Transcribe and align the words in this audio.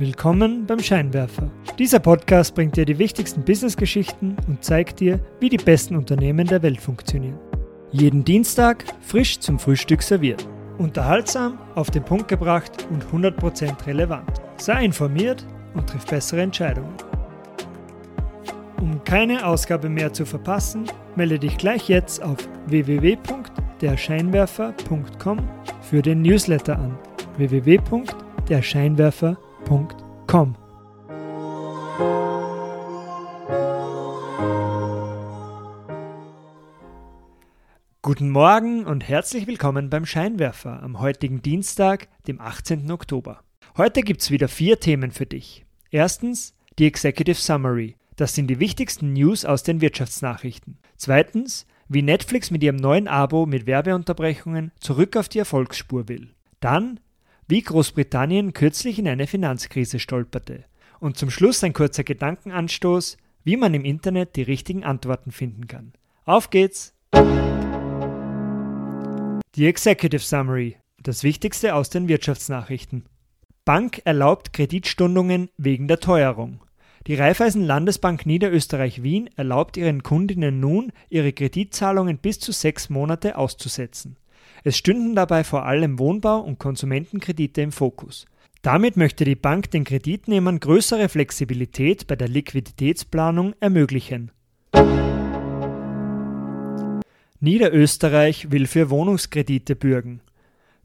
Willkommen 0.00 0.66
beim 0.66 0.80
Scheinwerfer. 0.80 1.48
Dieser 1.78 1.98
Podcast 1.98 2.54
bringt 2.54 2.74
dir 2.74 2.86
die 2.86 2.98
wichtigsten 2.98 3.44
Businessgeschichten 3.44 4.34
und 4.48 4.64
zeigt 4.64 5.00
dir, 5.00 5.20
wie 5.40 5.50
die 5.50 5.58
besten 5.58 5.94
Unternehmen 5.94 6.46
der 6.46 6.62
Welt 6.62 6.80
funktionieren. 6.80 7.38
Jeden 7.92 8.24
Dienstag 8.24 8.82
frisch 9.02 9.38
zum 9.40 9.58
Frühstück 9.58 10.02
serviert. 10.02 10.48
Unterhaltsam, 10.78 11.58
auf 11.74 11.90
den 11.90 12.02
Punkt 12.02 12.28
gebracht 12.28 12.88
und 12.88 13.04
100% 13.12 13.86
relevant. 13.86 14.40
Sei 14.56 14.86
informiert 14.86 15.46
und 15.74 15.90
triff 15.90 16.06
bessere 16.06 16.40
Entscheidungen. 16.40 16.94
Um 18.80 19.04
keine 19.04 19.44
Ausgabe 19.44 19.90
mehr 19.90 20.14
zu 20.14 20.24
verpassen, 20.24 20.84
melde 21.14 21.38
dich 21.38 21.58
gleich 21.58 21.90
jetzt 21.90 22.22
auf 22.22 22.38
www.derscheinwerfer.com 22.68 25.38
für 25.82 26.00
den 26.00 26.22
Newsletter 26.22 26.78
an. 26.78 26.96
www.derscheinwerfer.com 27.36 29.49
Guten 38.02 38.30
Morgen 38.30 38.86
und 38.86 39.08
herzlich 39.08 39.46
willkommen 39.46 39.90
beim 39.90 40.06
Scheinwerfer 40.06 40.82
am 40.82 41.00
heutigen 41.00 41.42
Dienstag, 41.42 42.08
dem 42.26 42.40
18. 42.40 42.90
Oktober. 42.90 43.42
Heute 43.76 44.02
gibt 44.02 44.22
es 44.22 44.30
wieder 44.30 44.48
vier 44.48 44.80
Themen 44.80 45.10
für 45.10 45.26
dich. 45.26 45.64
Erstens 45.90 46.54
die 46.78 46.86
Executive 46.86 47.36
Summary. 47.36 47.96
Das 48.16 48.34
sind 48.34 48.48
die 48.48 48.58
wichtigsten 48.60 49.12
News 49.12 49.44
aus 49.44 49.62
den 49.62 49.80
Wirtschaftsnachrichten. 49.80 50.78
Zweitens, 50.96 51.66
wie 51.88 52.02
Netflix 52.02 52.50
mit 52.50 52.62
ihrem 52.62 52.76
neuen 52.76 53.08
Abo 53.08 53.46
mit 53.46 53.66
Werbeunterbrechungen 53.66 54.72
zurück 54.80 55.16
auf 55.16 55.28
die 55.28 55.40
Erfolgsspur 55.40 56.08
will. 56.08 56.30
Dann, 56.60 57.00
wie 57.50 57.62
Großbritannien 57.62 58.52
kürzlich 58.52 59.00
in 59.00 59.08
eine 59.08 59.26
Finanzkrise 59.26 59.98
stolperte. 59.98 60.64
Und 61.00 61.16
zum 61.16 61.30
Schluss 61.30 61.64
ein 61.64 61.72
kurzer 61.72 62.04
Gedankenanstoß, 62.04 63.16
wie 63.42 63.56
man 63.56 63.74
im 63.74 63.84
Internet 63.84 64.36
die 64.36 64.42
richtigen 64.42 64.84
Antworten 64.84 65.32
finden 65.32 65.66
kann. 65.66 65.92
Auf 66.24 66.50
geht's! 66.50 66.94
Die 69.56 69.66
Executive 69.66 70.22
Summary, 70.22 70.76
das 71.02 71.24
Wichtigste 71.24 71.74
aus 71.74 71.90
den 71.90 72.06
Wirtschaftsnachrichten. 72.06 73.06
Bank 73.64 74.00
erlaubt 74.04 74.52
Kreditstundungen 74.52 75.50
wegen 75.56 75.88
der 75.88 75.98
Teuerung. 75.98 76.60
Die 77.08 77.16
Raiffeisen 77.16 77.64
Landesbank 77.64 78.26
Niederösterreich 78.26 79.02
Wien 79.02 79.28
erlaubt 79.34 79.76
ihren 79.76 80.04
Kundinnen 80.04 80.60
nun, 80.60 80.92
ihre 81.08 81.32
Kreditzahlungen 81.32 82.18
bis 82.18 82.38
zu 82.38 82.52
sechs 82.52 82.90
Monate 82.90 83.36
auszusetzen. 83.36 84.19
Es 84.62 84.76
stünden 84.76 85.14
dabei 85.14 85.44
vor 85.44 85.64
allem 85.64 85.98
Wohnbau- 85.98 86.40
und 86.40 86.58
Konsumentenkredite 86.58 87.62
im 87.62 87.72
Fokus. 87.72 88.26
Damit 88.62 88.96
möchte 88.98 89.24
die 89.24 89.36
Bank 89.36 89.70
den 89.70 89.84
Kreditnehmern 89.84 90.60
größere 90.60 91.08
Flexibilität 91.08 92.06
bei 92.06 92.16
der 92.16 92.28
Liquiditätsplanung 92.28 93.54
ermöglichen. 93.58 94.32
Niederösterreich 97.40 98.50
will 98.50 98.66
für 98.66 98.90
Wohnungskredite 98.90 99.76
bürgen. 99.76 100.20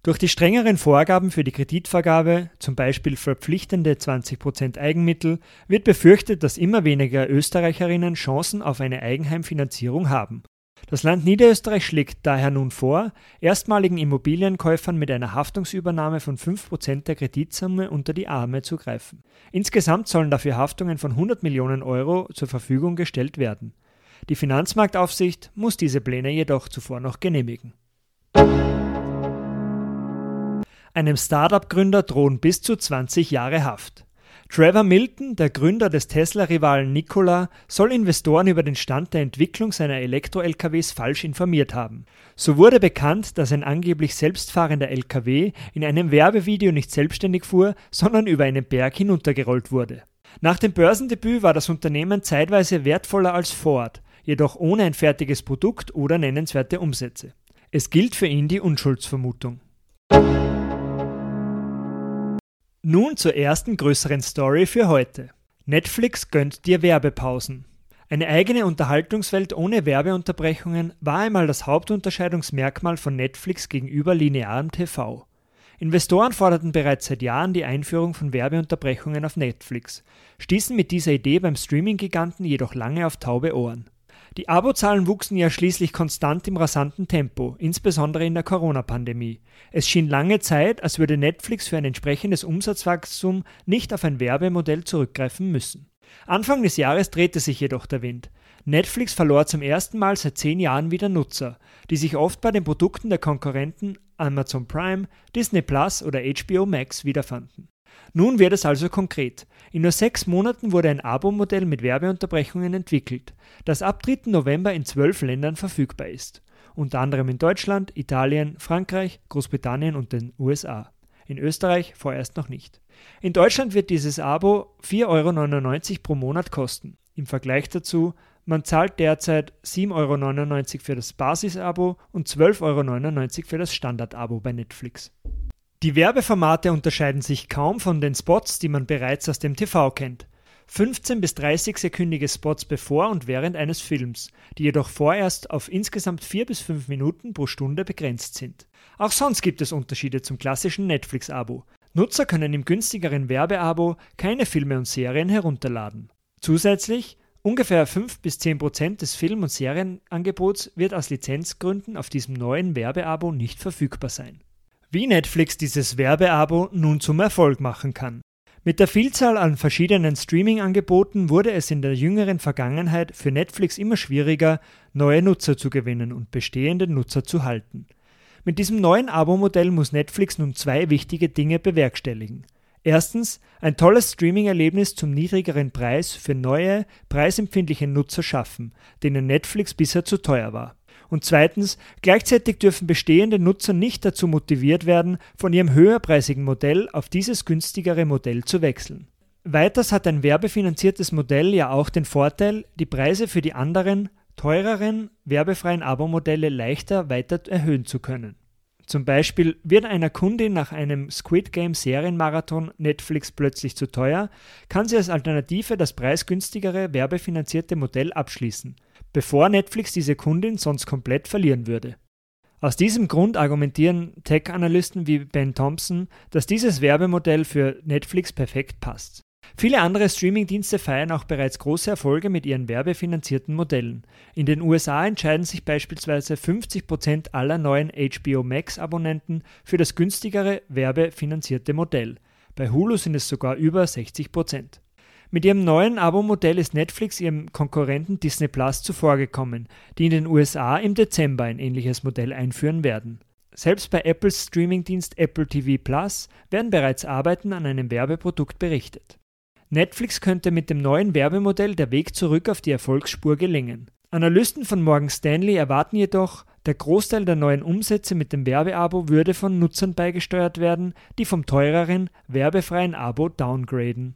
Durch 0.04 0.18
die 0.18 0.30
strengeren 0.30 0.78
Vorgaben 0.78 1.32
für 1.32 1.44
die 1.44 1.52
Kreditvergabe, 1.52 2.50
zum 2.60 2.76
Beispiel 2.76 3.18
verpflichtende 3.18 3.94
20% 3.94 4.78
Eigenmittel, 4.78 5.40
wird 5.68 5.84
befürchtet, 5.84 6.44
dass 6.44 6.58
immer 6.58 6.86
weniger 6.86 7.30
Österreicherinnen 7.30 8.14
Chancen 8.14 8.62
auf 8.62 8.80
eine 8.80 9.02
Eigenheimfinanzierung 9.02 10.10
haben. 10.10 10.44
Das 10.88 11.02
Land 11.02 11.26
Niederösterreich 11.26 11.86
schlägt 11.86 12.20
daher 12.24 12.52
nun 12.52 12.70
vor, 12.70 13.12
erstmaligen 13.42 13.98
Immobilienkäufern 13.98 14.98
mit 14.98 15.10
einer 15.10 15.34
Haftungsübernahme 15.34 16.20
von 16.20 16.38
5% 16.38 17.06
der 17.06 17.16
Kreditsumme 17.16 17.90
unter 17.90 18.14
die 18.14 18.28
Arme 18.28 18.62
zu 18.62 18.78
greifen. 18.78 19.24
Insgesamt 19.52 20.08
sollen 20.08 20.30
dafür 20.30 20.58
Haftungen 20.58 20.98
von 21.00 21.12
100 21.12 21.42
Millionen 21.42 21.82
Euro 21.82 22.30
zur 22.34 22.48
Verfügung 22.48 22.96
gestellt 22.96 23.38
werden. 23.40 23.74
Die 24.30 24.36
Finanzmarktaufsicht 24.36 25.52
muss 25.56 25.76
diese 25.76 26.02
Pläne 26.02 26.30
jedoch 26.30 26.70
zuvor 26.70 27.00
noch 27.00 27.20
genehmigen. 27.20 27.74
Einem 30.94 31.18
Startup-Gründer 31.18 32.04
drohen 32.04 32.40
bis 32.40 32.62
zu 32.62 32.76
20 32.76 33.32
Jahre 33.32 33.64
Haft. 33.64 34.05
Trevor 34.50 34.84
Milton, 34.84 35.36
der 35.36 35.50
Gründer 35.50 35.90
des 35.90 36.08
Tesla-Rivalen 36.08 36.94
Nikola, 36.94 37.50
soll 37.68 37.92
Investoren 37.92 38.48
über 38.48 38.64
den 38.64 38.76
Stand 38.76 39.14
der 39.14 39.22
Entwicklung 39.22 39.72
seiner 39.72 39.96
Elektro-LKWs 39.96 40.92
falsch 40.92 41.24
informiert 41.24 41.74
haben. 41.74 42.06
So 42.36 42.56
wurde 42.56 42.80
bekannt, 42.80 43.38
dass 43.38 43.52
ein 43.52 43.64
angeblich 43.64 44.16
selbstfahrender 44.16 44.90
LKW 44.90 45.52
in 45.74 45.84
einem 45.84 46.12
Werbevideo 46.12 46.72
nicht 46.72 46.92
selbstständig 46.92 47.44
fuhr, 47.44 47.76
sondern 47.92 48.28
über 48.28 48.46
einen 48.46 48.64
Berg 48.64 48.96
hinuntergerollt 48.96 49.72
wurde. 49.72 50.04
Nach 50.42 50.60
dem 50.60 50.74
Börsendebüt 50.74 51.44
war 51.44 51.54
das 51.54 51.70
Unternehmen 51.70 52.22
zeitweise 52.22 52.86
wertvoller 52.86 53.34
als 53.34 53.52
Ford, 53.52 54.02
jedoch 54.24 54.56
ohne 54.56 54.84
ein 54.84 54.94
fertiges 54.94 55.44
Produkt 55.44 55.96
oder 55.96 56.18
nennenswerte 56.18 56.80
Umsätze. 56.80 57.34
Es 57.72 57.90
gilt 57.90 58.16
für 58.16 58.28
ihn 58.28 58.48
die 58.48 58.60
Unschuldsvermutung. 58.60 59.60
Nun 62.88 63.18
zur 63.18 63.36
ersten 63.36 63.78
größeren 63.78 64.22
Story 64.22 64.68
für 64.68 64.88
heute. 64.88 65.30
Netflix 65.66 66.30
gönnt 66.30 66.68
dir 66.68 66.84
Werbepausen. 66.84 67.66
Eine 68.10 68.28
eigene 68.28 68.68
Unterhaltungswelt 68.68 69.54
ohne 69.54 69.88
Werbeunterbrechungen 69.88 70.94
war 71.02 71.22
einmal 71.22 71.48
das 71.48 71.66
Hauptunterscheidungsmerkmal 71.66 72.98
von 72.98 73.16
Netflix 73.16 73.70
gegenüber 73.70 74.14
linearem 74.14 74.70
TV. 74.70 75.26
Investoren 75.80 76.32
forderten 76.32 76.74
bereits 76.74 77.08
seit 77.08 77.24
Jahren 77.24 77.54
die 77.54 77.66
Einführung 77.66 78.14
von 78.14 78.34
Werbeunterbrechungen 78.34 79.26
auf 79.26 79.36
Netflix, 79.36 80.04
stießen 80.38 80.76
mit 80.76 80.92
dieser 80.92 81.14
Idee 81.14 81.40
beim 81.40 81.56
Streaming-Giganten 81.56 82.46
jedoch 82.46 82.76
lange 82.76 83.08
auf 83.08 83.18
taube 83.18 83.58
Ohren. 83.58 83.90
Die 84.38 84.50
Abozahlen 84.50 85.08
wuchsen 85.08 85.38
ja 85.38 85.50
schließlich 85.50 85.94
konstant 85.94 86.46
im 86.50 86.58
rasanten 86.58 87.08
Tempo, 87.08 87.56
insbesondere 87.58 88.26
in 88.26 88.34
der 88.34 88.44
Corona-Pandemie. 88.44 89.40
Es 89.72 89.88
schien 89.88 90.10
lange 90.10 90.40
Zeit, 90.40 90.84
als 90.84 91.00
würde 91.00 91.16
Netflix 91.16 91.70
für 91.70 91.78
ein 91.78 91.86
entsprechendes 91.86 92.44
Umsatzwachstum 92.44 93.46
nicht 93.66 93.94
auf 93.94 94.04
ein 94.04 94.20
Werbemodell 94.20 94.84
zurückgreifen 94.84 95.52
müssen. 95.52 95.90
Anfang 96.28 96.64
des 96.64 96.76
Jahres 96.76 97.12
drehte 97.12 97.40
sich 97.40 97.62
jedoch 97.62 97.86
der 97.86 98.02
Wind. 98.02 98.30
Netflix 98.66 99.14
verlor 99.14 99.46
zum 99.46 99.62
ersten 99.62 100.00
Mal 100.00 100.18
seit 100.18 100.38
zehn 100.38 100.60
Jahren 100.60 100.92
wieder 100.92 101.08
Nutzer, 101.08 101.58
die 101.90 101.98
sich 101.98 102.18
oft 102.18 102.42
bei 102.42 102.52
den 102.52 102.64
Produkten 102.64 103.10
der 103.10 103.20
Konkurrenten 103.20 103.98
Amazon 104.18 104.68
Prime, 104.68 105.08
Disney 105.36 105.62
Plus 105.62 106.04
oder 106.04 106.20
HBO 106.22 106.66
Max 106.66 107.06
wiederfanden. 107.06 107.70
Nun 108.14 108.40
wird 108.40 108.54
es 108.54 108.66
also 108.66 108.90
konkret. 108.90 109.46
In 109.72 109.82
nur 109.82 109.92
sechs 109.92 110.26
Monaten 110.26 110.72
wurde 110.72 110.90
ein 110.90 111.02
Abo-Modell 111.02 111.66
mit 111.66 111.82
Werbeunterbrechungen 111.82 112.74
entwickelt, 112.74 113.34
das 113.66 113.82
ab 113.82 114.04
3. 114.04 114.22
November 114.28 114.74
in 114.74 114.86
zwölf 114.86 115.22
Ländern 115.22 115.56
verfügbar 115.56 116.08
ist. 116.08 116.42
Unter 116.76 117.00
anderem 117.00 117.30
in 117.30 117.38
Deutschland, 117.38 117.92
Italien, 117.96 118.56
Frankreich, 118.58 119.20
Großbritannien 119.30 119.96
und 119.96 120.14
den 120.14 120.34
USA. 120.40 120.92
In 121.26 121.38
Österreich 121.38 121.94
vorerst 121.96 122.38
noch 122.38 122.50
nicht. 122.50 122.82
In 123.22 123.34
Deutschland 123.34 123.74
wird 123.74 123.90
dieses 123.90 124.20
Abo 124.20 124.76
4,99 124.84 125.92
Euro 125.92 126.00
pro 126.04 126.16
Monat 126.16 126.52
kosten. 126.52 126.98
Im 127.16 127.26
Vergleich 127.26 127.70
dazu, 127.70 128.14
man 128.46 128.64
zahlt 128.64 129.00
derzeit 129.00 129.54
7,99 129.64 129.94
Euro 129.94 130.84
für 130.84 130.96
das 130.96 131.14
Basis-Abo 131.14 131.98
und 132.12 132.28
12,99 132.28 132.62
Euro 132.62 133.48
für 133.48 133.58
das 133.58 133.74
Standard-Abo 133.74 134.40
bei 134.40 134.52
Netflix. 134.52 135.12
Die 135.86 135.94
Werbeformate 135.94 136.72
unterscheiden 136.72 137.22
sich 137.22 137.48
kaum 137.48 137.80
von 137.80 138.02
den 138.02 138.16
Spots, 138.16 138.58
die 138.58 138.70
man 138.70 138.88
bereits 138.88 139.30
aus 139.30 139.38
dem 139.38 139.56
TV 139.56 139.92
kennt. 139.92 140.26
15 140.66 141.22
bis 141.22 141.36
30 141.36 141.78
sekündige 141.78 142.28
Spots 142.28 142.66
bevor 142.66 143.10
und 143.10 143.28
während 143.28 143.56
eines 143.56 143.82
Films, 143.82 144.32
die 144.58 144.64
jedoch 144.64 144.90
vorerst 144.90 145.52
auf 145.52 145.72
insgesamt 145.72 146.24
4 146.24 146.48
bis 146.48 146.60
5 146.62 146.88
Minuten 146.88 147.36
pro 147.36 147.46
Stunde 147.46 147.86
begrenzt 147.86 148.34
sind. 148.34 148.66
Auch 148.98 149.12
sonst 149.12 149.44
gibt 149.44 149.62
es 149.62 149.72
Unterschiede 149.72 150.24
zum 150.24 150.40
klassischen 150.40 150.88
Netflix-Abo. 150.88 151.66
Nutzer 151.94 152.26
können 152.26 152.56
im 152.56 152.66
günstigeren 152.66 153.30
Werbeabo 153.30 153.98
keine 154.18 154.48
Filme 154.48 154.80
und 154.80 154.88
Serien 154.88 155.30
herunterladen. 155.30 156.10
Zusätzlich 156.42 157.20
Ungefähr 157.44 157.86
5 157.86 158.22
bis 158.22 158.40
10 158.40 158.58
Prozent 158.58 159.02
des 159.04 159.14
Film- 159.14 159.44
und 159.44 159.52
Serienangebots 159.52 160.72
wird 160.76 160.96
aus 160.96 161.12
Lizenzgründen 161.12 161.96
auf 161.96 162.10
diesem 162.10 162.34
neuen 162.34 162.76
Werbeabo 162.76 163.32
nicht 163.32 163.60
verfügbar 163.60 164.10
sein 164.10 164.40
wie 164.96 165.08
Netflix 165.08 165.58
dieses 165.58 165.98
Werbeabo 165.98 166.70
nun 166.72 167.02
zum 167.02 167.20
Erfolg 167.20 167.60
machen 167.60 167.94
kann. 167.94 168.22
Mit 168.64 168.80
der 168.80 168.88
Vielzahl 168.88 169.36
an 169.36 169.58
verschiedenen 169.58 170.16
Streaming-Angeboten 170.16 171.30
wurde 171.30 171.52
es 171.52 171.70
in 171.70 171.82
der 171.82 171.94
jüngeren 171.94 172.40
Vergangenheit 172.40 173.14
für 173.14 173.30
Netflix 173.30 173.78
immer 173.78 173.98
schwieriger, 173.98 174.62
neue 174.94 175.22
Nutzer 175.22 175.58
zu 175.58 175.70
gewinnen 175.70 176.14
und 176.14 176.32
bestehende 176.32 176.88
Nutzer 176.88 177.26
zu 177.26 177.44
halten. 177.44 177.88
Mit 178.46 178.58
diesem 178.58 178.80
neuen 178.80 179.10
Abo-Modell 179.10 179.70
muss 179.70 179.92
Netflix 179.92 180.38
nun 180.38 180.56
zwei 180.56 180.90
wichtige 180.90 181.28
Dinge 181.28 181.60
bewerkstelligen. 181.60 182.46
Erstens 182.86 183.42
ein 183.60 183.76
tolles 183.76 184.14
Streaming-Erlebnis 184.14 184.96
zum 184.96 185.12
niedrigeren 185.12 185.72
Preis 185.72 186.14
für 186.14 186.36
neue, 186.36 186.86
preisempfindliche 187.10 187.88
Nutzer 187.88 188.24
schaffen, 188.24 188.72
denen 189.04 189.26
Netflix 189.26 189.74
bisher 189.74 190.06
zu 190.06 190.22
teuer 190.22 190.54
war. 190.54 190.78
Und 191.10 191.24
zweitens, 191.24 191.78
gleichzeitig 192.02 192.58
dürfen 192.58 192.88
bestehende 192.88 193.40
Nutzer 193.40 193.74
nicht 193.74 194.06
dazu 194.06 194.28
motiviert 194.28 194.86
werden, 194.86 195.18
von 195.38 195.54
ihrem 195.54 195.74
höherpreisigen 195.74 196.44
Modell 196.44 196.90
auf 196.92 197.10
dieses 197.10 197.46
günstigere 197.46 198.06
Modell 198.06 198.44
zu 198.44 198.62
wechseln. 198.62 199.08
Weiters 199.44 199.92
hat 199.92 200.08
ein 200.08 200.24
werbefinanziertes 200.24 201.12
Modell 201.12 201.54
ja 201.54 201.70
auch 201.70 201.90
den 201.90 202.06
Vorteil, 202.06 202.66
die 202.76 202.88
Preise 202.88 203.28
für 203.28 203.42
die 203.42 203.54
anderen, 203.54 204.10
teureren, 204.36 205.12
werbefreien 205.24 205.84
Abo-Modelle 205.84 206.50
leichter 206.50 207.10
weiter 207.10 207.40
erhöhen 207.48 207.86
zu 207.86 208.00
können. 208.00 208.36
Zum 208.86 209.04
Beispiel 209.04 209.58
wird 209.64 209.86
einer 209.86 210.12
Kundin 210.12 210.54
nach 210.54 210.72
einem 210.72 211.10
Squid 211.10 211.52
Game 211.52 211.74
Serienmarathon 211.74 212.72
Netflix 212.78 213.32
plötzlich 213.32 213.76
zu 213.76 213.92
teuer, 213.92 214.30
kann 214.70 214.88
sie 214.88 214.98
als 214.98 215.10
Alternative 215.10 215.76
das 215.76 215.94
preisgünstigere 215.94 216.94
werbefinanzierte 216.94 217.76
Modell 217.76 218.14
abschließen, 218.14 218.76
bevor 219.12 219.50
Netflix 219.50 219.92
diese 219.92 220.16
Kundin 220.16 220.58
sonst 220.58 220.86
komplett 220.86 221.28
verlieren 221.28 221.66
würde. 221.66 221.96
Aus 222.62 222.76
diesem 222.76 223.08
Grund 223.08 223.38
argumentieren 223.38 224.14
Tech-Analysten 224.24 225.08
wie 225.08 225.20
Ben 225.20 225.54
Thompson, 225.56 226.08
dass 226.30 226.46
dieses 226.46 226.82
Werbemodell 226.82 227.44
für 227.44 227.80
Netflix 227.84 228.32
perfekt 228.32 228.80
passt. 228.80 229.25
Viele 229.58 229.82
andere 229.82 230.10
Streamingdienste 230.10 230.80
feiern 230.80 231.12
auch 231.12 231.24
bereits 231.24 231.60
große 231.60 231.90
Erfolge 231.90 232.30
mit 232.30 232.46
ihren 232.46 232.68
werbefinanzierten 232.68 233.56
Modellen. 233.56 234.04
In 234.34 234.46
den 234.46 234.62
USA 234.62 235.06
entscheiden 235.06 235.46
sich 235.46 235.64
beispielsweise 235.64 236.36
50% 236.36 237.30
aller 237.32 237.58
neuen 237.58 237.92
HBO 237.92 238.44
Max-Abonnenten 238.44 239.44
für 239.64 239.78
das 239.78 239.96
günstigere 239.96 240.62
werbefinanzierte 240.68 241.74
Modell. 241.74 242.16
Bei 242.56 242.70
Hulu 242.70 242.98
sind 242.98 243.16
es 243.16 243.28
sogar 243.28 243.56
über 243.56 243.84
60%. 243.84 244.80
Mit 245.32 245.44
ihrem 245.44 245.64
neuen 245.64 246.00
Abo-Modell 246.00 246.58
ist 246.58 246.74
Netflix 246.74 247.20
ihrem 247.20 247.52
Konkurrenten 247.52 248.20
Disney 248.20 248.48
Plus 248.48 248.84
zuvorgekommen, 248.84 249.68
die 249.98 250.06
in 250.06 250.12
den 250.12 250.28
USA 250.28 250.78
im 250.78 250.96
Dezember 250.96 251.46
ein 251.46 251.60
ähnliches 251.60 252.04
Modell 252.04 252.32
einführen 252.32 252.84
werden. 252.84 253.20
Selbst 253.54 253.90
bei 253.90 254.02
Apples 254.02 254.46
Streamingdienst 254.48 255.18
Apple 255.18 255.48
TV 255.48 255.82
Plus 255.82 256.30
werden 256.52 256.72
bereits 256.72 257.06
Arbeiten 257.06 257.54
an 257.54 257.66
einem 257.66 257.90
Werbeprodukt 257.90 258.60
berichtet. 258.60 259.18
Netflix 259.70 260.22
könnte 260.22 260.52
mit 260.52 260.70
dem 260.70 260.78
neuen 260.78 261.16
Werbemodell 261.16 261.76
der 261.76 261.92
Weg 261.92 262.16
zurück 262.16 262.50
auf 262.50 262.62
die 262.62 262.72
Erfolgsspur 262.72 263.36
gelingen. 263.36 263.90
Analysten 264.12 264.64
von 264.64 264.82
Morgan 264.82 265.10
Stanley 265.10 265.56
erwarten 265.56 265.98
jedoch, 265.98 266.46
der 266.66 266.76
Großteil 266.76 267.26
der 267.26 267.36
neuen 267.36 267.64
Umsätze 267.64 268.16
mit 268.16 268.32
dem 268.32 268.46
Werbeabo 268.46 269.10
würde 269.10 269.34
von 269.34 269.60
Nutzern 269.60 269.94
beigesteuert 269.94 270.60
werden, 270.60 270.94
die 271.18 271.26
vom 271.26 271.46
teureren, 271.46 272.10
werbefreien 272.28 272.96
Abo 272.96 273.30
downgraden. 273.30 274.16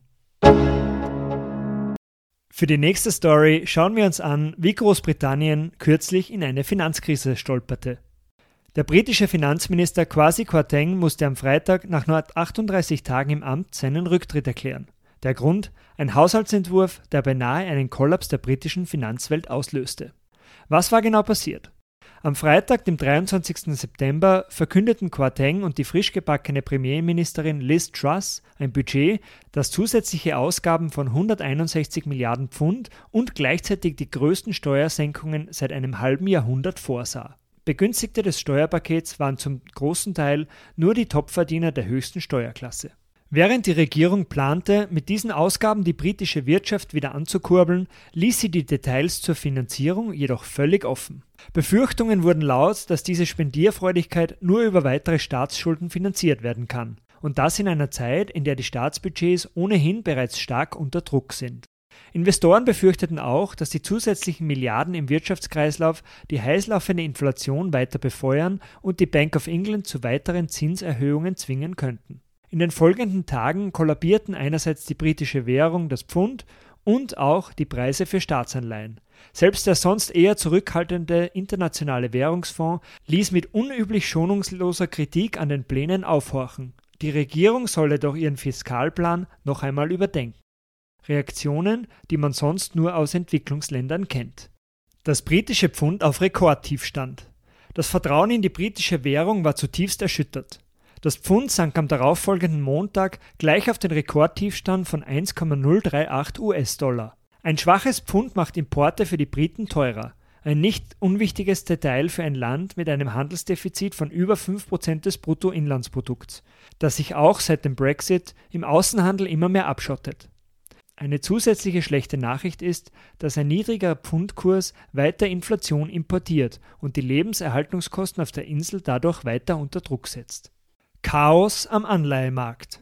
Für 2.52 2.68
die 2.68 2.78
nächste 2.78 3.12
Story 3.12 3.64
schauen 3.66 3.96
wir 3.96 4.06
uns 4.06 4.20
an, 4.20 4.54
wie 4.58 4.74
Großbritannien 4.74 5.72
kürzlich 5.80 6.32
in 6.32 6.44
eine 6.44 6.64
Finanzkrise 6.64 7.36
stolperte. 7.36 8.00
Der 8.76 8.84
britische 8.84 9.28
Finanzminister 9.28 10.06
Kwasi 10.06 10.46
Kwarteng 10.46 10.98
musste 10.98 11.26
am 11.26 11.36
Freitag 11.36 11.90
nach 11.90 12.08
nur 12.08 12.24
38 12.36 13.04
Tagen 13.04 13.32
im 13.32 13.44
Amt 13.44 13.76
seinen 13.76 14.08
Rücktritt 14.08 14.48
erklären. 14.48 14.88
Der 15.24 15.34
Grund? 15.34 15.72
Ein 15.98 16.16
Haushaltsentwurf, 16.16 17.02
der 17.12 17.22
beinahe 17.22 17.66
einen 17.66 17.90
Kollaps 17.90 18.30
der 18.30 18.38
britischen 18.38 18.86
Finanzwelt 18.86 19.50
auslöste. 19.50 20.14
Was 20.70 20.92
war 20.92 21.02
genau 21.02 21.24
passiert? 21.24 21.72
Am 22.22 22.36
Freitag, 22.36 22.84
dem 22.84 22.98
23. 22.98 23.78
September, 23.78 24.46
verkündeten 24.50 25.10
Quarteng 25.10 25.64
und 25.64 25.78
die 25.78 25.86
frisch 25.86 26.12
gebackene 26.12 26.62
Premierministerin 26.62 27.62
Liz 27.62 27.92
Truss 27.92 28.44
ein 28.58 28.74
Budget, 28.74 29.22
das 29.54 29.72
zusätzliche 29.72 30.38
Ausgaben 30.38 30.90
von 30.90 31.08
161 31.08 32.06
Milliarden 32.06 32.50
Pfund 32.50 32.90
und 33.12 33.36
gleichzeitig 33.36 33.96
die 33.96 34.12
größten 34.12 34.54
Steuersenkungen 34.54 35.48
seit 35.52 35.72
einem 35.72 36.00
halben 36.00 36.28
Jahrhundert 36.28 36.80
vorsah. 36.80 37.38
Begünstigte 37.64 38.22
des 38.22 38.40
Steuerpakets 38.40 39.20
waren 39.20 39.38
zum 39.38 39.62
großen 39.74 40.14
Teil 40.14 40.48
nur 40.76 40.94
die 40.94 41.06
Topverdiener 41.06 41.72
der 41.72 41.86
höchsten 41.86 42.20
Steuerklasse. 42.20 42.92
Während 43.32 43.68
die 43.68 43.74
Regierung 43.74 44.26
plante, 44.26 44.88
mit 44.90 45.08
diesen 45.08 45.30
Ausgaben 45.32 45.84
die 45.84 45.94
britische 45.94 46.48
Wirtschaft 46.48 46.96
wieder 46.96 47.14
anzukurbeln, 47.14 47.88
ließ 48.14 48.40
sie 48.40 48.50
die 48.50 48.66
Details 48.66 49.22
zur 49.22 49.36
Finanzierung 49.36 50.14
jedoch 50.14 50.44
völlig 50.44 50.84
offen. 50.84 51.22
Befürchtungen 51.54 52.24
wurden 52.24 52.42
laut, 52.42 52.90
dass 52.90 53.04
diese 53.04 53.28
Spendierfreudigkeit 53.28 54.38
nur 54.42 54.64
über 54.64 54.84
weitere 54.84 55.20
Staatsschulden 55.20 55.92
finanziert 55.92 56.42
werden 56.42 56.68
kann. 56.68 57.00
Und 57.22 57.38
das 57.38 57.60
in 57.60 57.68
einer 57.68 57.92
Zeit, 57.92 58.32
in 58.32 58.46
der 58.46 58.56
die 58.56 58.64
Staatsbudgets 58.64 59.48
ohnehin 59.54 60.02
bereits 60.02 60.40
stark 60.40 60.76
unter 60.76 61.02
Druck 61.02 61.34
sind. 61.34 61.66
Investoren 62.14 62.66
befürchteten 62.66 63.20
auch, 63.20 63.54
dass 63.54 63.70
die 63.70 63.84
zusätzlichen 63.84 64.48
Milliarden 64.48 64.96
im 64.96 65.08
Wirtschaftskreislauf 65.08 66.02
die 66.32 66.42
heißlaufende 66.42 67.04
Inflation 67.04 67.74
weiter 67.74 68.00
befeuern 68.00 68.60
und 68.82 69.00
die 69.00 69.06
Bank 69.06 69.36
of 69.36 69.46
England 69.46 69.86
zu 69.86 70.02
weiteren 70.02 70.50
Zinserhöhungen 70.50 71.36
zwingen 71.36 71.76
könnten. 71.76 72.22
In 72.52 72.60
den 72.60 72.72
folgenden 72.72 73.26
Tagen 73.26 73.72
kollabierten 73.72 74.34
einerseits 74.34 74.86
die 74.86 74.96
britische 74.96 75.46
Währung, 75.46 75.88
das 75.88 76.02
Pfund, 76.02 76.46
und 76.84 77.18
auch 77.18 77.54
die 77.54 77.66
Preise 77.66 78.06
für 78.08 78.20
Staatsanleihen. 78.20 79.00
Selbst 79.34 79.68
der 79.68 79.76
sonst 79.76 80.10
eher 80.10 80.38
zurückhaltende 80.38 81.26
internationale 81.26 82.14
Währungsfonds 82.14 82.84
ließ 83.06 83.32
mit 83.32 83.54
unüblich 83.54 84.08
schonungsloser 84.08 84.88
Kritik 84.88 85.40
an 85.40 85.50
den 85.50 85.66
Plänen 85.66 86.04
aufhorchen. 86.04 86.74
Die 87.02 87.12
Regierung 87.12 87.68
solle 87.68 88.00
doch 88.00 88.16
ihren 88.16 88.38
Fiskalplan 88.38 89.28
noch 89.44 89.62
einmal 89.62 89.92
überdenken. 89.92 90.40
Reaktionen, 91.08 91.88
die 92.10 92.18
man 92.18 92.34
sonst 92.34 92.76
nur 92.76 92.96
aus 92.96 93.14
Entwicklungsländern 93.14 94.08
kennt. 94.08 94.50
Das 95.04 95.22
britische 95.22 95.70
Pfund 95.70 96.04
auf 96.04 96.22
Rekordtiefstand. 96.22 97.30
Das 97.74 97.88
Vertrauen 97.88 98.32
in 98.32 98.42
die 98.42 98.50
britische 98.50 99.04
Währung 99.04 99.44
war 99.44 99.56
zutiefst 99.56 100.02
erschüttert. 100.02 100.60
Das 101.02 101.16
Pfund 101.16 101.50
sank 101.50 101.78
am 101.78 101.88
darauffolgenden 101.88 102.62
Montag 102.62 103.20
gleich 103.38 103.72
auf 103.72 103.80
den 103.80 103.92
Rekordtiefstand 103.92 104.86
von 104.86 105.02
1,038 105.02 106.40
US-Dollar. 106.40 107.16
Ein 107.42 107.58
schwaches 107.58 108.02
Pfund 108.02 108.36
macht 108.36 108.58
Importe 108.58 109.06
für 109.06 109.16
die 109.16 109.26
Briten 109.26 109.68
teurer. 109.68 110.14
Ein 110.42 110.60
nicht 110.60 110.98
unwichtiges 111.00 111.64
Detail 111.64 112.10
für 112.10 112.24
ein 112.24 112.36
Land 112.36 112.76
mit 112.76 112.90
einem 112.90 113.14
Handelsdefizit 113.14 113.96
von 113.96 114.12
über 114.12 114.34
5% 114.34 115.02
des 115.02 115.18
Bruttoinlandsprodukts, 115.20 116.44
das 116.80 116.98
sich 116.98 117.16
auch 117.16 117.40
seit 117.40 117.64
dem 117.64 117.76
Brexit 117.76 118.36
im 118.50 118.66
Außenhandel 118.66 119.28
immer 119.28 119.48
mehr 119.48 119.68
abschottet. 119.68 120.30
Eine 120.98 121.22
zusätzliche 121.22 121.82
schlechte 121.82 122.18
Nachricht 122.18 122.62
ist, 122.62 122.92
dass 123.20 123.38
ein 123.38 123.48
niedriger 123.48 123.96
Pfundkurs 123.96 124.74
weiter 124.92 125.28
Inflation 125.28 125.90
importiert 125.90 126.60
und 126.80 126.98
die 126.98 127.02
Lebenserhaltungskosten 127.02 128.22
auf 128.22 128.34
der 128.34 128.48
Insel 128.48 128.82
dadurch 128.82 129.24
weiter 129.24 129.58
unter 129.58 129.80
Druck 129.80 130.10
setzt. 130.10 130.52
Chaos 131.02 131.66
am 131.66 131.86
Anleihemarkt. 131.86 132.82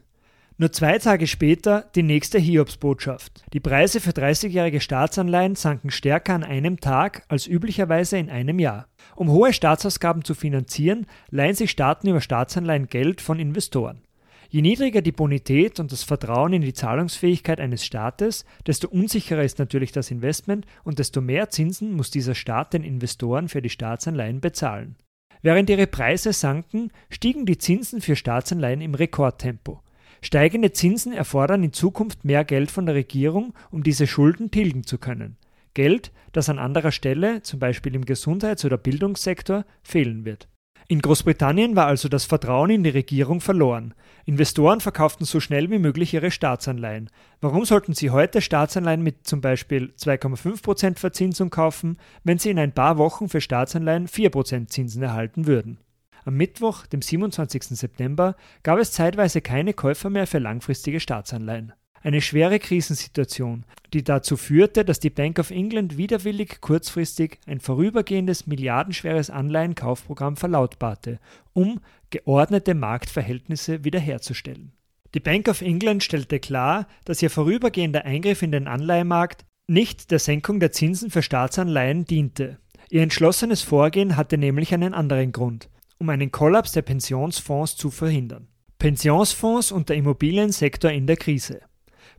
Nur 0.58 0.72
zwei 0.72 0.98
Tage 0.98 1.28
später 1.28 1.86
die 1.94 2.02
nächste 2.02 2.40
Hiobsbotschaft. 2.40 3.46
Die 3.54 3.60
Preise 3.60 4.02
für 4.02 4.10
30-jährige 4.10 4.82
Staatsanleihen 4.82 5.56
sanken 5.56 5.92
stärker 5.92 6.34
an 6.34 6.44
einem 6.44 6.80
Tag 6.80 7.24
als 7.30 7.46
üblicherweise 7.46 8.18
in 8.18 8.32
einem 8.32 8.58
Jahr. 8.58 8.88
Um 9.16 9.30
hohe 9.30 9.54
Staatsausgaben 9.54 10.24
zu 10.24 10.34
finanzieren, 10.34 11.06
leihen 11.30 11.54
sich 11.54 11.70
Staaten 11.70 12.10
über 12.10 12.20
Staatsanleihen 12.20 12.88
Geld 12.88 13.22
von 13.22 13.40
Investoren. 13.40 14.02
Je 14.50 14.64
niedriger 14.64 15.04
die 15.04 15.12
Bonität 15.12 15.80
und 15.80 15.92
das 15.92 16.04
Vertrauen 16.04 16.54
in 16.54 16.64
die 16.64 16.74
Zahlungsfähigkeit 16.74 17.60
eines 17.60 17.86
Staates, 17.86 18.46
desto 18.66 18.88
unsicherer 18.88 19.44
ist 19.44 19.60
natürlich 19.60 19.92
das 19.92 20.10
Investment 20.10 20.66
und 20.84 20.98
desto 20.98 21.22
mehr 21.22 21.50
Zinsen 21.50 21.94
muss 21.94 22.10
dieser 22.10 22.34
Staat 22.34 22.74
den 22.74 22.84
Investoren 22.84 23.48
für 23.48 23.62
die 23.62 23.70
Staatsanleihen 23.70 24.42
bezahlen. 24.42 24.96
Während 25.42 25.70
ihre 25.70 25.88
Preise 25.88 26.34
sanken, 26.34 26.92
stiegen 27.10 27.46
die 27.46 27.58
Zinsen 27.58 28.02
für 28.02 28.16
Staatsanleihen 28.16 28.82
im 28.82 28.96
Rekordtempo. 28.96 29.82
Steigende 30.22 30.72
Zinsen 30.72 31.14
erfordern 31.14 31.64
in 31.64 31.74
Zukunft 31.74 32.26
mehr 32.26 32.44
Geld 32.44 32.72
von 32.72 32.86
der 32.86 32.96
Regierung, 32.96 33.54
um 33.70 33.84
diese 33.84 34.08
Schulden 34.08 34.50
tilgen 34.50 34.84
zu 34.84 34.98
können. 34.98 35.38
Geld, 35.74 36.12
das 36.32 36.50
an 36.50 36.58
anderer 36.58 36.92
Stelle, 36.92 37.44
zum 37.44 37.60
Beispiel 37.60 37.94
im 37.94 38.06
Gesundheits- 38.06 38.66
oder 38.66 38.78
Bildungssektor, 38.78 39.64
fehlen 39.84 40.26
wird. 40.26 40.48
In 40.90 41.02
Großbritannien 41.02 41.76
war 41.76 41.88
also 41.88 42.08
das 42.08 42.24
Vertrauen 42.24 42.70
in 42.70 42.82
die 42.82 42.90
Regierung 42.90 43.42
verloren. 43.42 43.94
Investoren 44.24 44.80
verkauften 44.80 45.26
so 45.26 45.42
schnell 45.42 45.70
wie 45.70 45.80
möglich 45.80 46.14
ihre 46.14 46.32
Staatsanleihen. 46.32 47.10
Warum 47.42 47.66
sollten 47.66 47.94
sie 47.94 48.10
heute 48.10 48.40
Staatsanleihen 48.40 49.04
mit 49.04 49.28
zum 49.28 49.42
Beispiel 49.42 49.94
2,5% 50.00 50.98
Verzinsung 50.98 51.50
kaufen, 51.50 51.98
wenn 52.24 52.40
sie 52.40 52.52
in 52.52 52.60
ein 52.60 52.72
paar 52.72 52.98
Wochen 52.98 53.28
für 53.28 53.42
Staatsanleihen 53.42 54.08
4% 54.08 54.68
Zinsen 54.68 55.04
erhalten 55.04 55.46
würden? 55.46 55.78
Am 56.24 56.36
Mittwoch, 56.36 56.86
dem 56.86 57.02
27. 57.02 57.64
September, 57.64 58.38
gab 58.64 58.80
es 58.80 58.94
zeitweise 58.94 59.42
keine 59.42 59.74
Käufer 59.74 60.10
mehr 60.10 60.26
für 60.26 60.40
langfristige 60.40 61.02
Staatsanleihen. 61.02 61.74
Eine 62.08 62.22
schwere 62.22 62.58
Krisensituation, 62.58 63.66
die 63.92 64.02
dazu 64.02 64.38
führte, 64.38 64.86
dass 64.86 65.02
die 65.02 65.10
Bank 65.10 65.40
of 65.40 65.52
England 65.52 65.98
widerwillig 65.98 66.62
kurzfristig 66.62 67.38
ein 67.46 67.60
vorübergehendes 67.60 68.48
milliardenschweres 68.48 69.30
Anleihenkaufprogramm 69.30 70.38
verlautbarte, 70.38 71.20
um 71.52 71.82
geordnete 72.10 72.76
Marktverhältnisse 72.76 73.84
wiederherzustellen. 73.84 74.72
Die 75.16 75.20
Bank 75.20 75.50
of 75.50 75.60
England 75.60 76.02
stellte 76.02 76.40
klar, 76.40 76.88
dass 77.04 77.22
ihr 77.22 77.30
vorübergehender 77.30 78.06
Eingriff 78.06 78.42
in 78.42 78.54
den 78.54 78.70
Anleihemarkt 78.70 79.44
nicht 79.68 80.10
der 80.10 80.20
Senkung 80.20 80.62
der 80.62 80.72
Zinsen 80.72 81.12
für 81.12 81.22
Staatsanleihen 81.22 82.06
diente. 82.06 82.58
Ihr 82.90 83.04
entschlossenes 83.04 83.64
Vorgehen 83.64 84.16
hatte 84.16 84.38
nämlich 84.38 84.74
einen 84.74 84.94
anderen 84.94 85.34
Grund, 85.34 85.70
um 85.98 86.08
einen 86.08 86.32
Kollaps 86.32 86.72
der 86.72 86.84
Pensionsfonds 86.84 87.76
zu 87.76 87.92
verhindern. 87.92 88.48
Pensionsfonds 88.80 89.74
und 89.74 89.90
der 89.90 89.98
Immobiliensektor 89.98 90.90
in 90.90 91.06
der 91.06 91.18
Krise. 91.18 91.67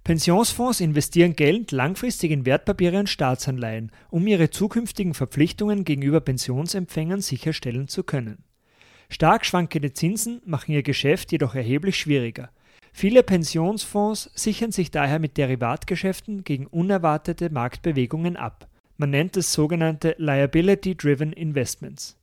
Pensionsfonds 0.08 0.80
investieren 0.80 1.36
Geld 1.36 1.70
langfristig 1.70 2.30
in 2.30 2.46
Wertpapiere 2.46 2.98
und 2.98 3.10
Staatsanleihen, 3.10 3.92
um 4.08 4.26
ihre 4.26 4.48
zukünftigen 4.48 5.12
Verpflichtungen 5.12 5.84
gegenüber 5.84 6.22
Pensionsempfängern 6.22 7.20
sicherstellen 7.20 7.88
zu 7.88 8.04
können. 8.04 8.42
Stark 9.10 9.44
schwankende 9.44 9.92
Zinsen 9.92 10.40
machen 10.46 10.72
ihr 10.72 10.82
Geschäft 10.82 11.30
jedoch 11.30 11.54
erheblich 11.54 11.98
schwieriger. 11.98 12.48
Viele 12.90 13.22
Pensionsfonds 13.22 14.30
sichern 14.34 14.72
sich 14.72 14.90
daher 14.90 15.18
mit 15.18 15.36
Derivatgeschäften 15.36 16.42
gegen 16.42 16.66
unerwartete 16.66 17.50
Marktbewegungen 17.50 18.38
ab. 18.38 18.66
Man 18.96 19.10
nennt 19.10 19.36
es 19.36 19.52
sogenannte 19.52 20.14
Liability-Driven 20.16 21.34
Investments. 21.34 22.17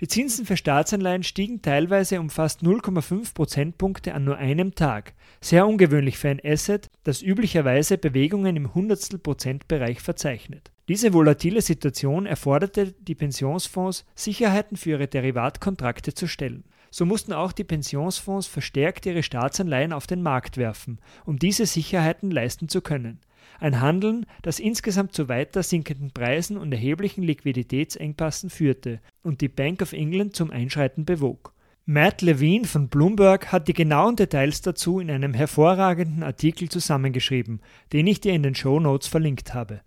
Die 0.00 0.06
Zinsen 0.06 0.46
für 0.46 0.56
Staatsanleihen 0.56 1.24
stiegen 1.24 1.60
teilweise 1.60 2.20
um 2.20 2.30
fast 2.30 2.62
0,5 2.62 3.34
Prozentpunkte 3.34 4.14
an 4.14 4.22
nur 4.22 4.36
einem 4.36 4.76
Tag. 4.76 5.14
Sehr 5.40 5.66
ungewöhnlich 5.66 6.18
für 6.18 6.28
ein 6.28 6.40
Asset, 6.44 6.88
das 7.02 7.20
üblicherweise 7.20 7.98
Bewegungen 7.98 8.54
im 8.54 8.74
Hundertstel 8.74 9.18
Prozentbereich 9.18 10.00
verzeichnet. 10.00 10.70
Diese 10.86 11.12
volatile 11.12 11.62
Situation 11.62 12.26
erforderte 12.26 12.92
die 12.92 13.16
Pensionsfonds, 13.16 14.06
Sicherheiten 14.14 14.76
für 14.76 14.90
ihre 14.90 15.08
Derivatkontrakte 15.08 16.14
zu 16.14 16.28
stellen. 16.28 16.62
So 16.90 17.04
mussten 17.04 17.32
auch 17.32 17.50
die 17.50 17.64
Pensionsfonds 17.64 18.46
verstärkt 18.46 19.04
ihre 19.04 19.24
Staatsanleihen 19.24 19.92
auf 19.92 20.06
den 20.06 20.22
Markt 20.22 20.56
werfen, 20.58 21.00
um 21.26 21.40
diese 21.40 21.66
Sicherheiten 21.66 22.30
leisten 22.30 22.68
zu 22.68 22.82
können. 22.82 23.18
Ein 23.60 23.80
Handeln, 23.80 24.26
das 24.42 24.60
insgesamt 24.60 25.14
zu 25.14 25.28
weiter 25.28 25.62
sinkenden 25.62 26.10
Preisen 26.10 26.56
und 26.56 26.72
erheblichen 26.72 27.22
Liquiditätsengpassen 27.22 28.50
führte 28.50 29.00
und 29.22 29.40
die 29.40 29.48
Bank 29.48 29.82
of 29.82 29.92
England 29.92 30.36
zum 30.36 30.50
Einschreiten 30.50 31.04
bewog. 31.04 31.52
Matt 31.90 32.20
Levine 32.20 32.66
von 32.66 32.88
Bloomberg 32.88 33.50
hat 33.50 33.66
die 33.66 33.72
genauen 33.72 34.14
Details 34.14 34.60
dazu 34.60 35.00
in 35.00 35.10
einem 35.10 35.32
hervorragenden 35.32 36.22
Artikel 36.22 36.68
zusammengeschrieben, 36.68 37.60
den 37.94 38.06
ich 38.06 38.20
dir 38.20 38.34
in 38.34 38.42
den 38.42 38.54
Show 38.54 38.78
Notes 38.78 39.08
verlinkt 39.08 39.54
habe. 39.54 39.80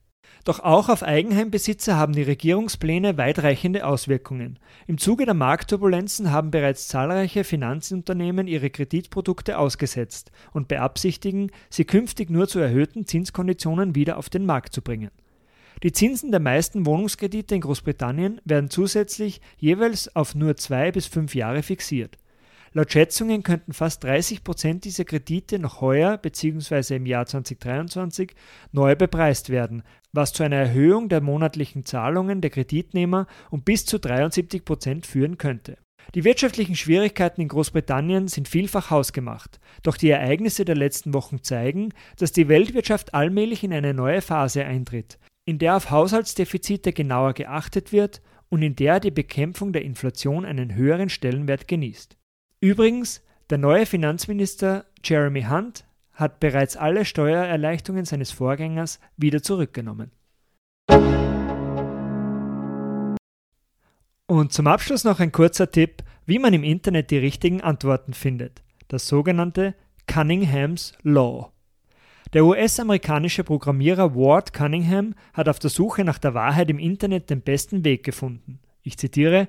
Doch 0.43 0.59
auch 0.59 0.89
auf 0.89 1.03
Eigenheimbesitzer 1.03 1.97
haben 1.97 2.13
die 2.13 2.23
Regierungspläne 2.23 3.17
weitreichende 3.17 3.85
Auswirkungen. 3.85 4.57
Im 4.87 4.97
Zuge 4.97 5.25
der 5.25 5.35
Marktturbulenzen 5.35 6.31
haben 6.31 6.49
bereits 6.49 6.87
zahlreiche 6.87 7.43
Finanzunternehmen 7.43 8.47
ihre 8.47 8.71
Kreditprodukte 8.71 9.59
ausgesetzt 9.59 10.31
und 10.51 10.67
beabsichtigen, 10.67 11.51
sie 11.69 11.85
künftig 11.85 12.31
nur 12.31 12.47
zu 12.47 12.59
erhöhten 12.59 13.05
Zinskonditionen 13.05 13.93
wieder 13.93 14.17
auf 14.17 14.29
den 14.29 14.45
Markt 14.45 14.73
zu 14.73 14.81
bringen. 14.81 15.11
Die 15.83 15.91
Zinsen 15.91 16.31
der 16.31 16.39
meisten 16.39 16.85
Wohnungskredite 16.85 17.55
in 17.55 17.61
Großbritannien 17.61 18.41
werden 18.43 18.69
zusätzlich 18.69 19.41
jeweils 19.57 20.15
auf 20.15 20.33
nur 20.35 20.55
zwei 20.55 20.91
bis 20.91 21.05
fünf 21.05 21.35
Jahre 21.35 21.63
fixiert. 21.63 22.17
Laut 22.73 22.89
Schätzungen 22.89 23.43
könnten 23.43 23.73
fast 23.73 24.03
30 24.05 24.45
Prozent 24.45 24.85
dieser 24.85 25.03
Kredite 25.03 25.59
noch 25.59 25.81
heuer 25.81 26.17
bzw. 26.17 26.95
im 26.95 27.05
Jahr 27.05 27.25
2023 27.25 28.33
neu 28.71 28.95
bepreist 28.95 29.49
werden, 29.49 29.83
was 30.13 30.33
zu 30.33 30.43
einer 30.43 30.57
Erhöhung 30.57 31.09
der 31.09 31.21
monatlichen 31.21 31.85
Zahlungen 31.85 32.41
der 32.41 32.49
Kreditnehmer 32.49 33.27
um 33.49 33.63
bis 33.63 33.85
zu 33.85 33.99
73 33.99 34.65
Prozent 34.65 35.05
führen 35.05 35.37
könnte. 35.37 35.77
Die 36.15 36.23
wirtschaftlichen 36.23 36.75
Schwierigkeiten 36.75 37.41
in 37.41 37.47
Großbritannien 37.47 38.27
sind 38.27 38.47
vielfach 38.47 38.89
hausgemacht, 38.89 39.59
doch 39.83 39.97
die 39.97 40.09
Ereignisse 40.09 40.65
der 40.65 40.75
letzten 40.75 41.13
Wochen 41.13 41.43
zeigen, 41.43 41.93
dass 42.17 42.31
die 42.31 42.47
Weltwirtschaft 42.47 43.13
allmählich 43.13 43.63
in 43.63 43.73
eine 43.73 43.93
neue 43.93 44.21
Phase 44.21 44.65
eintritt, 44.65 45.19
in 45.45 45.59
der 45.59 45.77
auf 45.77 45.89
Haushaltsdefizite 45.89 46.91
genauer 46.91 47.33
geachtet 47.33 47.91
wird 47.91 48.21
und 48.49 48.61
in 48.61 48.75
der 48.75 48.99
die 48.99 49.11
Bekämpfung 49.11 49.71
der 49.71 49.83
Inflation 49.83 50.43
einen 50.43 50.75
höheren 50.75 51.09
Stellenwert 51.09 51.67
genießt. 51.67 52.17
Übrigens, 52.59 53.23
der 53.49 53.57
neue 53.57 53.85
Finanzminister 53.85 54.85
Jeremy 55.03 55.43
Hunt 55.43 55.85
hat 56.13 56.39
bereits 56.39 56.77
alle 56.77 57.05
Steuererleichterungen 57.05 58.05
seines 58.05 58.31
Vorgängers 58.31 58.99
wieder 59.17 59.41
zurückgenommen. 59.43 60.11
Und 64.27 64.53
zum 64.53 64.67
Abschluss 64.67 65.03
noch 65.03 65.19
ein 65.19 65.33
kurzer 65.33 65.69
Tipp, 65.71 66.03
wie 66.25 66.39
man 66.39 66.53
im 66.53 66.63
Internet 66.63 67.11
die 67.11 67.17
richtigen 67.17 67.59
Antworten 67.59 68.13
findet. 68.13 68.63
Das 68.87 69.07
sogenannte 69.07 69.75
Cunningham's 70.07 70.93
Law. 71.03 71.51
Der 72.31 72.45
US-amerikanische 72.45 73.43
Programmierer 73.43 74.15
Ward 74.15 74.53
Cunningham 74.53 75.15
hat 75.33 75.49
auf 75.49 75.59
der 75.59 75.69
Suche 75.69 76.05
nach 76.05 76.17
der 76.17 76.33
Wahrheit 76.33 76.69
im 76.69 76.79
Internet 76.79 77.29
den 77.29 77.41
besten 77.41 77.83
Weg 77.83 78.05
gefunden. 78.05 78.60
Ich 78.83 78.97
zitiere, 78.97 79.47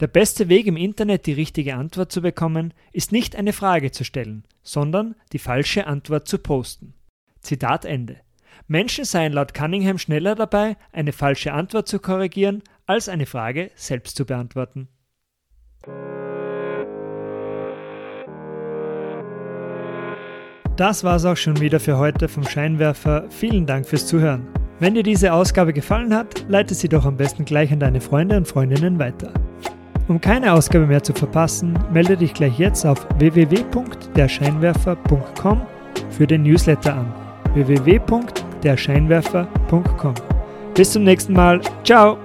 der 0.00 0.06
beste 0.06 0.48
Weg 0.48 0.66
im 0.66 0.76
Internet 0.76 1.26
die 1.26 1.32
richtige 1.32 1.76
Antwort 1.76 2.12
zu 2.12 2.22
bekommen, 2.22 2.74
ist 2.92 3.12
nicht 3.12 3.36
eine 3.36 3.52
Frage 3.52 3.92
zu 3.92 4.04
stellen, 4.04 4.44
sondern 4.62 5.14
die 5.32 5.38
falsche 5.38 5.86
Antwort 5.86 6.28
zu 6.28 6.38
posten. 6.38 6.94
Zitat 7.40 7.84
Ende. 7.84 8.16
Menschen 8.66 9.04
seien 9.04 9.32
laut 9.32 9.52
Cunningham 9.54 9.98
schneller 9.98 10.34
dabei, 10.34 10.76
eine 10.92 11.12
falsche 11.12 11.52
Antwort 11.52 11.88
zu 11.88 11.98
korrigieren, 11.98 12.62
als 12.86 13.08
eine 13.08 13.26
Frage 13.26 13.70
selbst 13.74 14.16
zu 14.16 14.24
beantworten. 14.24 14.88
Das 20.76 21.04
war's 21.04 21.24
auch 21.24 21.36
schon 21.36 21.60
wieder 21.60 21.78
für 21.78 21.98
heute 21.98 22.28
vom 22.28 22.44
Scheinwerfer. 22.44 23.30
Vielen 23.30 23.64
Dank 23.64 23.86
fürs 23.86 24.06
Zuhören. 24.06 24.63
Wenn 24.84 24.92
dir 24.92 25.02
diese 25.02 25.32
Ausgabe 25.32 25.72
gefallen 25.72 26.14
hat, 26.14 26.44
leite 26.46 26.74
sie 26.74 26.90
doch 26.90 27.06
am 27.06 27.16
besten 27.16 27.46
gleich 27.46 27.72
an 27.72 27.80
deine 27.80 28.02
Freunde 28.02 28.36
und 28.36 28.46
Freundinnen 28.46 28.98
weiter. 28.98 29.32
Um 30.08 30.20
keine 30.20 30.52
Ausgabe 30.52 30.86
mehr 30.86 31.02
zu 31.02 31.14
verpassen, 31.14 31.72
melde 31.90 32.18
dich 32.18 32.34
gleich 32.34 32.58
jetzt 32.58 32.84
auf 32.84 33.06
www.derscheinwerfer.com 33.18 35.62
für 36.10 36.26
den 36.26 36.42
Newsletter 36.42 36.96
an. 36.96 37.10
www.derscheinwerfer.com. 37.54 40.14
Bis 40.74 40.92
zum 40.92 41.04
nächsten 41.04 41.32
Mal. 41.32 41.62
Ciao! 41.82 42.18